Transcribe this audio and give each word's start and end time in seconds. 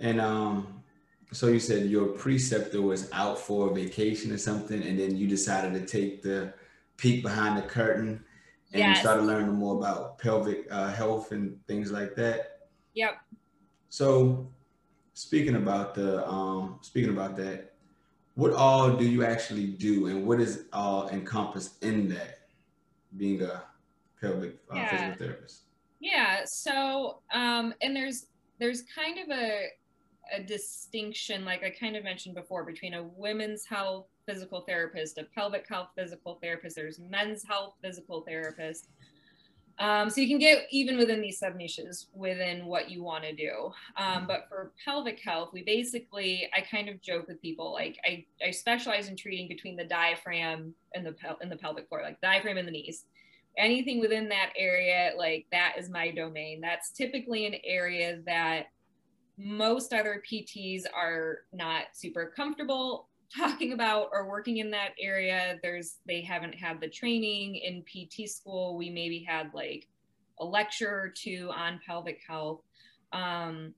And 0.00 0.20
um, 0.20 0.82
so 1.32 1.48
you 1.48 1.60
said 1.60 1.86
your 1.86 2.06
preceptor 2.06 2.82
was 2.82 3.10
out 3.12 3.38
for 3.38 3.70
a 3.70 3.74
vacation 3.74 4.32
or 4.32 4.38
something, 4.38 4.82
and 4.82 4.98
then 4.98 5.16
you 5.16 5.28
decided 5.28 5.74
to 5.74 5.86
take 5.86 6.22
the 6.22 6.52
peek 6.96 7.22
behind 7.22 7.56
the 7.56 7.62
curtain 7.62 8.24
and 8.72 8.80
yes. 8.80 9.00
started 9.00 9.22
learning 9.22 9.52
more 9.52 9.76
about 9.76 10.18
pelvic 10.18 10.66
uh, 10.70 10.90
health 10.92 11.32
and 11.32 11.58
things 11.66 11.90
like 11.90 12.14
that. 12.14 12.60
Yep. 12.94 13.20
So, 13.88 14.48
speaking 15.14 15.56
about 15.56 15.94
the 15.94 16.26
um, 16.28 16.78
speaking 16.80 17.10
about 17.10 17.36
that, 17.36 17.74
what 18.34 18.52
all 18.52 18.96
do 18.96 19.04
you 19.04 19.24
actually 19.24 19.66
do, 19.66 20.06
and 20.06 20.26
what 20.26 20.40
is 20.40 20.64
all 20.72 21.08
encompassed 21.08 21.82
in 21.82 22.08
that? 22.08 22.38
Being 23.16 23.42
a 23.42 23.64
pelvic 24.20 24.56
uh, 24.72 24.76
yeah. 24.76 24.90
physical 24.90 25.26
therapist. 25.26 25.62
Yeah. 25.98 26.44
So, 26.44 27.18
um, 27.32 27.74
and 27.82 27.94
there's 27.94 28.26
there's 28.58 28.82
kind 28.82 29.18
of 29.18 29.36
a 29.36 29.66
a 30.32 30.42
distinction, 30.42 31.44
like 31.44 31.62
I 31.62 31.70
kind 31.70 31.96
of 31.96 32.04
mentioned 32.04 32.34
before, 32.34 32.64
between 32.64 32.94
a 32.94 33.02
women's 33.02 33.64
health 33.64 34.06
physical 34.26 34.60
therapist, 34.60 35.18
a 35.18 35.24
pelvic 35.24 35.66
health 35.68 35.88
physical 35.96 36.38
therapist, 36.42 36.76
there's 36.76 36.98
men's 36.98 37.44
health 37.44 37.74
physical 37.82 38.22
therapist. 38.22 38.88
Um, 39.78 40.10
so 40.10 40.20
you 40.20 40.28
can 40.28 40.38
get 40.38 40.66
even 40.70 40.98
within 40.98 41.22
these 41.22 41.38
sub 41.38 41.56
niches 41.56 42.08
within 42.12 42.66
what 42.66 42.90
you 42.90 43.02
want 43.02 43.24
to 43.24 43.34
do. 43.34 43.72
Um, 43.96 44.26
but 44.26 44.46
for 44.46 44.72
pelvic 44.84 45.18
health, 45.20 45.50
we 45.54 45.62
basically, 45.62 46.50
I 46.54 46.60
kind 46.60 46.90
of 46.90 47.00
joke 47.00 47.26
with 47.28 47.40
people 47.40 47.72
like 47.72 47.98
I, 48.04 48.26
I 48.46 48.50
specialize 48.50 49.08
in 49.08 49.16
treating 49.16 49.48
between 49.48 49.76
the 49.76 49.84
diaphragm 49.84 50.74
and 50.94 51.06
the 51.06 51.12
pel- 51.12 51.38
and 51.40 51.50
the 51.50 51.56
pelvic 51.56 51.88
floor, 51.88 52.02
like 52.02 52.20
diaphragm 52.20 52.58
and 52.58 52.68
the 52.68 52.72
knees. 52.72 53.04
Anything 53.56 54.00
within 54.00 54.28
that 54.28 54.50
area, 54.54 55.12
like 55.16 55.46
that 55.50 55.76
is 55.78 55.88
my 55.88 56.10
domain. 56.10 56.60
That's 56.60 56.90
typically 56.90 57.46
an 57.46 57.54
area 57.64 58.20
that 58.26 58.66
most 59.42 59.94
other 59.94 60.22
PTs 60.30 60.82
are 60.94 61.38
not 61.52 61.84
super 61.94 62.32
comfortable 62.36 63.08
talking 63.34 63.72
about 63.72 64.08
or 64.12 64.28
working 64.28 64.58
in 64.58 64.70
that 64.70 64.90
area. 65.00 65.58
There's 65.62 65.96
they 66.06 66.20
haven't 66.20 66.54
had 66.54 66.80
the 66.80 66.88
training 66.88 67.56
in 67.56 67.82
pt 67.82 68.28
school. 68.28 68.76
We 68.76 68.90
maybe 68.90 69.24
had 69.26 69.52
like 69.54 69.88
a 70.40 70.44
lecture 70.44 70.90
or 70.90 71.08
two 71.08 71.50
on 71.54 71.80
pelvic 71.86 72.20
health. 72.26 72.60
Um, 73.12 73.74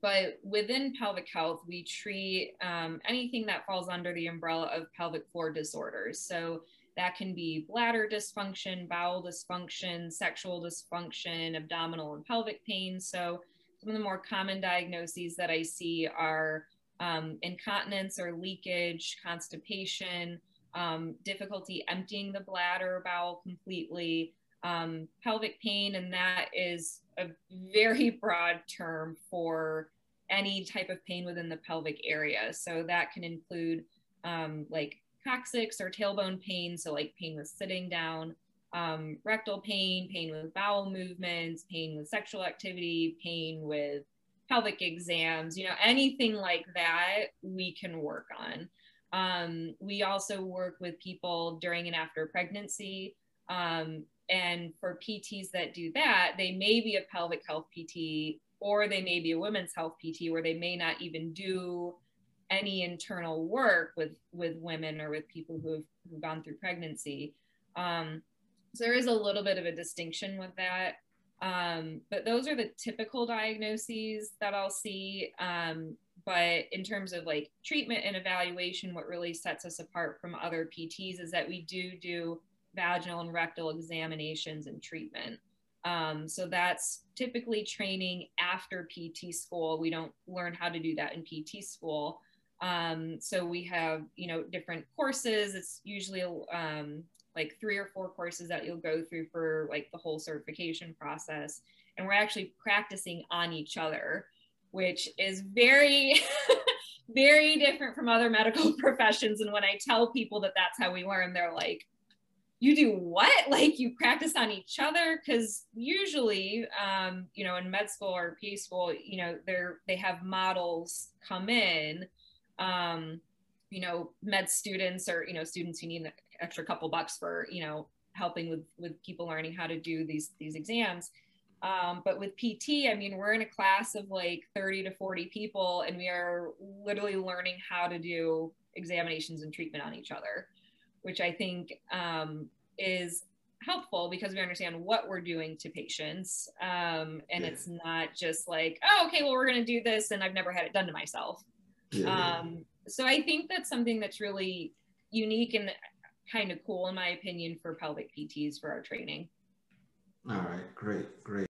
but 0.00 0.38
within 0.42 0.94
pelvic 0.98 1.28
health 1.32 1.62
we 1.66 1.84
treat 1.84 2.54
um, 2.60 3.00
anything 3.06 3.46
that 3.46 3.66
falls 3.66 3.88
under 3.88 4.12
the 4.14 4.26
umbrella 4.26 4.66
of 4.66 4.92
pelvic 4.92 5.26
floor 5.32 5.50
disorders. 5.50 6.20
So 6.20 6.62
that 6.96 7.16
can 7.16 7.34
be 7.34 7.64
bladder 7.68 8.08
dysfunction 8.12 8.88
bowel 8.88 9.22
dysfunction 9.22 10.12
sexual 10.12 10.62
dysfunction 10.62 11.56
abdominal 11.56 12.14
and 12.14 12.24
pelvic 12.24 12.64
pain. 12.66 13.00
So 13.00 13.40
some 13.82 13.90
of 13.90 13.98
the 13.98 14.02
more 14.02 14.18
common 14.18 14.60
diagnoses 14.60 15.34
that 15.34 15.50
i 15.50 15.62
see 15.62 16.08
are 16.16 16.66
um, 17.02 17.36
incontinence 17.42 18.18
or 18.20 18.32
leakage, 18.32 19.18
constipation, 19.24 20.40
um, 20.74 21.16
difficulty 21.24 21.84
emptying 21.88 22.32
the 22.32 22.40
bladder 22.40 23.02
bowel 23.04 23.40
completely, 23.42 24.34
um, 24.62 25.08
pelvic 25.22 25.60
pain, 25.60 25.96
and 25.96 26.12
that 26.12 26.46
is 26.54 27.00
a 27.18 27.26
very 27.72 28.10
broad 28.22 28.60
term 28.68 29.16
for 29.28 29.90
any 30.30 30.64
type 30.64 30.88
of 30.88 31.04
pain 31.04 31.24
within 31.24 31.48
the 31.48 31.56
pelvic 31.56 32.00
area. 32.04 32.52
So 32.52 32.84
that 32.86 33.12
can 33.12 33.24
include 33.24 33.84
um, 34.22 34.64
like 34.70 34.98
coccyx 35.26 35.80
or 35.80 35.90
tailbone 35.90 36.40
pain, 36.40 36.78
so 36.78 36.92
like 36.92 37.14
pain 37.18 37.36
with 37.36 37.48
sitting 37.48 37.88
down, 37.88 38.36
um, 38.72 39.18
rectal 39.24 39.60
pain, 39.60 40.08
pain 40.12 40.30
with 40.30 40.54
bowel 40.54 40.90
movements, 40.90 41.64
pain 41.70 41.96
with 41.96 42.08
sexual 42.08 42.44
activity, 42.44 43.16
pain 43.22 43.60
with 43.62 44.02
pelvic 44.48 44.82
exams, 44.82 45.56
you 45.56 45.64
know, 45.64 45.74
anything 45.82 46.34
like 46.34 46.66
that 46.74 47.26
we 47.42 47.72
can 47.72 48.00
work 48.00 48.26
on. 48.38 48.68
Um, 49.12 49.74
we 49.78 50.02
also 50.02 50.42
work 50.42 50.76
with 50.80 50.98
people 51.00 51.58
during 51.60 51.86
and 51.86 51.96
after 51.96 52.26
pregnancy. 52.26 53.14
Um, 53.48 54.04
and 54.30 54.72
for 54.80 54.98
PTs 55.06 55.50
that 55.52 55.74
do 55.74 55.92
that, 55.94 56.32
they 56.38 56.52
may 56.52 56.80
be 56.80 56.96
a 56.96 57.14
pelvic 57.14 57.42
health 57.46 57.66
PT 57.72 58.40
or 58.60 58.88
they 58.88 59.02
may 59.02 59.20
be 59.20 59.32
a 59.32 59.38
women's 59.38 59.74
health 59.74 59.94
PT 59.98 60.30
where 60.30 60.42
they 60.42 60.54
may 60.54 60.76
not 60.76 61.00
even 61.02 61.32
do 61.32 61.94
any 62.50 62.82
internal 62.82 63.46
work 63.46 63.92
with 63.96 64.12
with 64.32 64.56
women 64.58 65.00
or 65.00 65.10
with 65.10 65.26
people 65.28 65.58
who 65.62 65.72
have 65.72 65.82
who've 66.10 66.20
gone 66.20 66.42
through 66.42 66.56
pregnancy. 66.56 67.34
Um, 67.76 68.22
so 68.74 68.84
there 68.84 68.94
is 68.94 69.06
a 69.06 69.12
little 69.12 69.44
bit 69.44 69.58
of 69.58 69.66
a 69.66 69.72
distinction 69.72 70.38
with 70.38 70.54
that. 70.56 70.96
Um, 71.42 72.00
but 72.10 72.24
those 72.24 72.46
are 72.46 72.54
the 72.54 72.70
typical 72.78 73.26
diagnoses 73.26 74.30
that 74.40 74.54
I'll 74.54 74.70
see. 74.70 75.32
Um, 75.38 75.96
but 76.24 76.66
in 76.70 76.84
terms 76.84 77.12
of 77.12 77.24
like 77.24 77.50
treatment 77.64 78.04
and 78.04 78.16
evaluation, 78.16 78.94
what 78.94 79.08
really 79.08 79.34
sets 79.34 79.64
us 79.64 79.80
apart 79.80 80.20
from 80.20 80.36
other 80.36 80.70
PTs 80.76 81.20
is 81.20 81.32
that 81.32 81.48
we 81.48 81.62
do 81.62 81.92
do 82.00 82.40
vaginal 82.74 83.20
and 83.20 83.32
rectal 83.32 83.70
examinations 83.70 84.68
and 84.68 84.80
treatment. 84.82 85.38
Um, 85.84 86.28
so 86.28 86.46
that's 86.46 87.02
typically 87.16 87.64
training 87.64 88.28
after 88.38 88.88
PT 88.88 89.34
school. 89.34 89.80
We 89.80 89.90
don't 89.90 90.12
learn 90.28 90.54
how 90.54 90.68
to 90.68 90.78
do 90.78 90.94
that 90.94 91.14
in 91.14 91.24
PT 91.24 91.64
school. 91.64 92.20
Um, 92.60 93.20
so 93.20 93.44
we 93.44 93.64
have, 93.64 94.02
you 94.14 94.28
know, 94.28 94.44
different 94.44 94.84
courses. 94.94 95.56
It's 95.56 95.80
usually 95.82 96.22
um, 96.52 97.02
like 97.34 97.56
three 97.60 97.76
or 97.76 97.86
four 97.86 98.08
courses 98.08 98.48
that 98.48 98.64
you'll 98.64 98.76
go 98.76 99.02
through 99.02 99.26
for 99.26 99.66
like 99.70 99.88
the 99.92 99.98
whole 99.98 100.18
certification 100.18 100.94
process. 100.98 101.62
And 101.96 102.06
we're 102.06 102.12
actually 102.12 102.54
practicing 102.58 103.24
on 103.30 103.52
each 103.52 103.76
other, 103.76 104.26
which 104.70 105.08
is 105.18 105.40
very, 105.40 106.20
very 107.08 107.56
different 107.56 107.94
from 107.94 108.08
other 108.08 108.30
medical 108.30 108.72
professions. 108.78 109.40
And 109.40 109.52
when 109.52 109.64
I 109.64 109.78
tell 109.80 110.12
people 110.12 110.40
that 110.40 110.52
that's 110.56 110.78
how 110.78 110.92
we 110.92 111.04
learn, 111.04 111.32
they're 111.32 111.54
like, 111.54 111.86
you 112.62 112.76
do 112.76 112.92
what? 112.92 113.30
Like 113.50 113.78
you 113.78 113.94
practice 113.96 114.34
on 114.36 114.50
each 114.50 114.78
other? 114.78 115.20
Because 115.24 115.64
usually, 115.74 116.66
um, 116.82 117.26
you 117.34 117.44
know, 117.44 117.56
in 117.56 117.70
med 117.70 117.90
school 117.90 118.16
or 118.16 118.36
PA 118.42 118.56
school, 118.56 118.94
you 118.94 119.18
know, 119.18 119.36
they're 119.46 119.80
they 119.88 119.96
have 119.96 120.22
models 120.22 121.08
come 121.26 121.48
in. 121.48 122.06
Um, 122.58 123.20
you 123.72 123.80
know, 123.80 124.10
med 124.22 124.50
students 124.50 125.08
or 125.08 125.24
you 125.26 125.32
know 125.32 125.44
students 125.44 125.80
who 125.80 125.86
need 125.86 126.02
an 126.02 126.12
extra 126.40 126.64
couple 126.64 126.88
bucks 126.88 127.16
for 127.16 127.46
you 127.50 127.64
know 127.64 127.86
helping 128.12 128.50
with 128.50 128.60
with 128.78 129.02
people 129.02 129.26
learning 129.26 129.54
how 129.54 129.66
to 129.66 129.80
do 129.80 130.04
these 130.04 130.30
these 130.38 130.54
exams. 130.54 131.10
Um, 131.62 132.02
but 132.04 132.18
with 132.18 132.36
pt 132.36 132.90
i 132.90 132.94
mean 132.96 133.16
we're 133.16 133.34
in 133.34 133.42
a 133.42 133.46
class 133.46 133.94
of 133.94 134.10
like 134.10 134.42
30 134.52 134.82
to 134.82 134.90
40 134.90 135.26
people 135.26 135.84
and 135.86 135.96
we 135.96 136.08
are 136.08 136.48
literally 136.84 137.14
learning 137.14 137.54
how 137.70 137.86
to 137.86 138.00
do 138.00 138.50
examinations 138.74 139.44
and 139.44 139.54
treatment 139.54 139.84
on 139.84 139.94
each 139.94 140.10
other 140.10 140.48
which 141.02 141.20
i 141.20 141.30
think 141.30 141.74
um, 141.92 142.48
is 142.78 143.26
helpful 143.64 144.08
because 144.10 144.32
we 144.32 144.40
understand 144.40 144.74
what 144.84 145.08
we're 145.08 145.20
doing 145.20 145.56
to 145.58 145.68
patients. 145.68 146.48
Um, 146.60 147.22
and 147.30 147.42
yeah. 147.42 147.46
it's 147.46 147.68
not 147.68 148.14
just 148.14 148.48
like 148.48 148.80
oh 148.84 149.06
okay 149.06 149.22
well 149.22 149.32
we're 149.32 149.46
going 149.46 149.64
to 149.64 149.64
do 149.64 149.82
this 149.82 150.10
and 150.10 150.22
i've 150.22 150.34
never 150.34 150.52
had 150.52 150.64
it 150.64 150.72
done 150.72 150.86
to 150.86 150.92
myself 150.92 151.44
yeah. 151.92 152.38
um, 152.38 152.64
so 152.88 153.06
i 153.06 153.22
think 153.22 153.48
that's 153.48 153.68
something 153.68 154.00
that's 154.00 154.20
really 154.20 154.72
unique 155.12 155.54
and 155.54 155.70
kind 156.30 156.50
of 156.50 156.58
cool, 156.66 156.88
in 156.88 156.94
my 156.94 157.08
opinion, 157.08 157.58
for 157.60 157.74
pelvic 157.74 158.10
PTs 158.16 158.60
for 158.60 158.70
our 158.70 158.80
training. 158.80 159.28
All 160.28 160.36
right, 160.36 160.74
great, 160.74 161.22
great. 161.24 161.40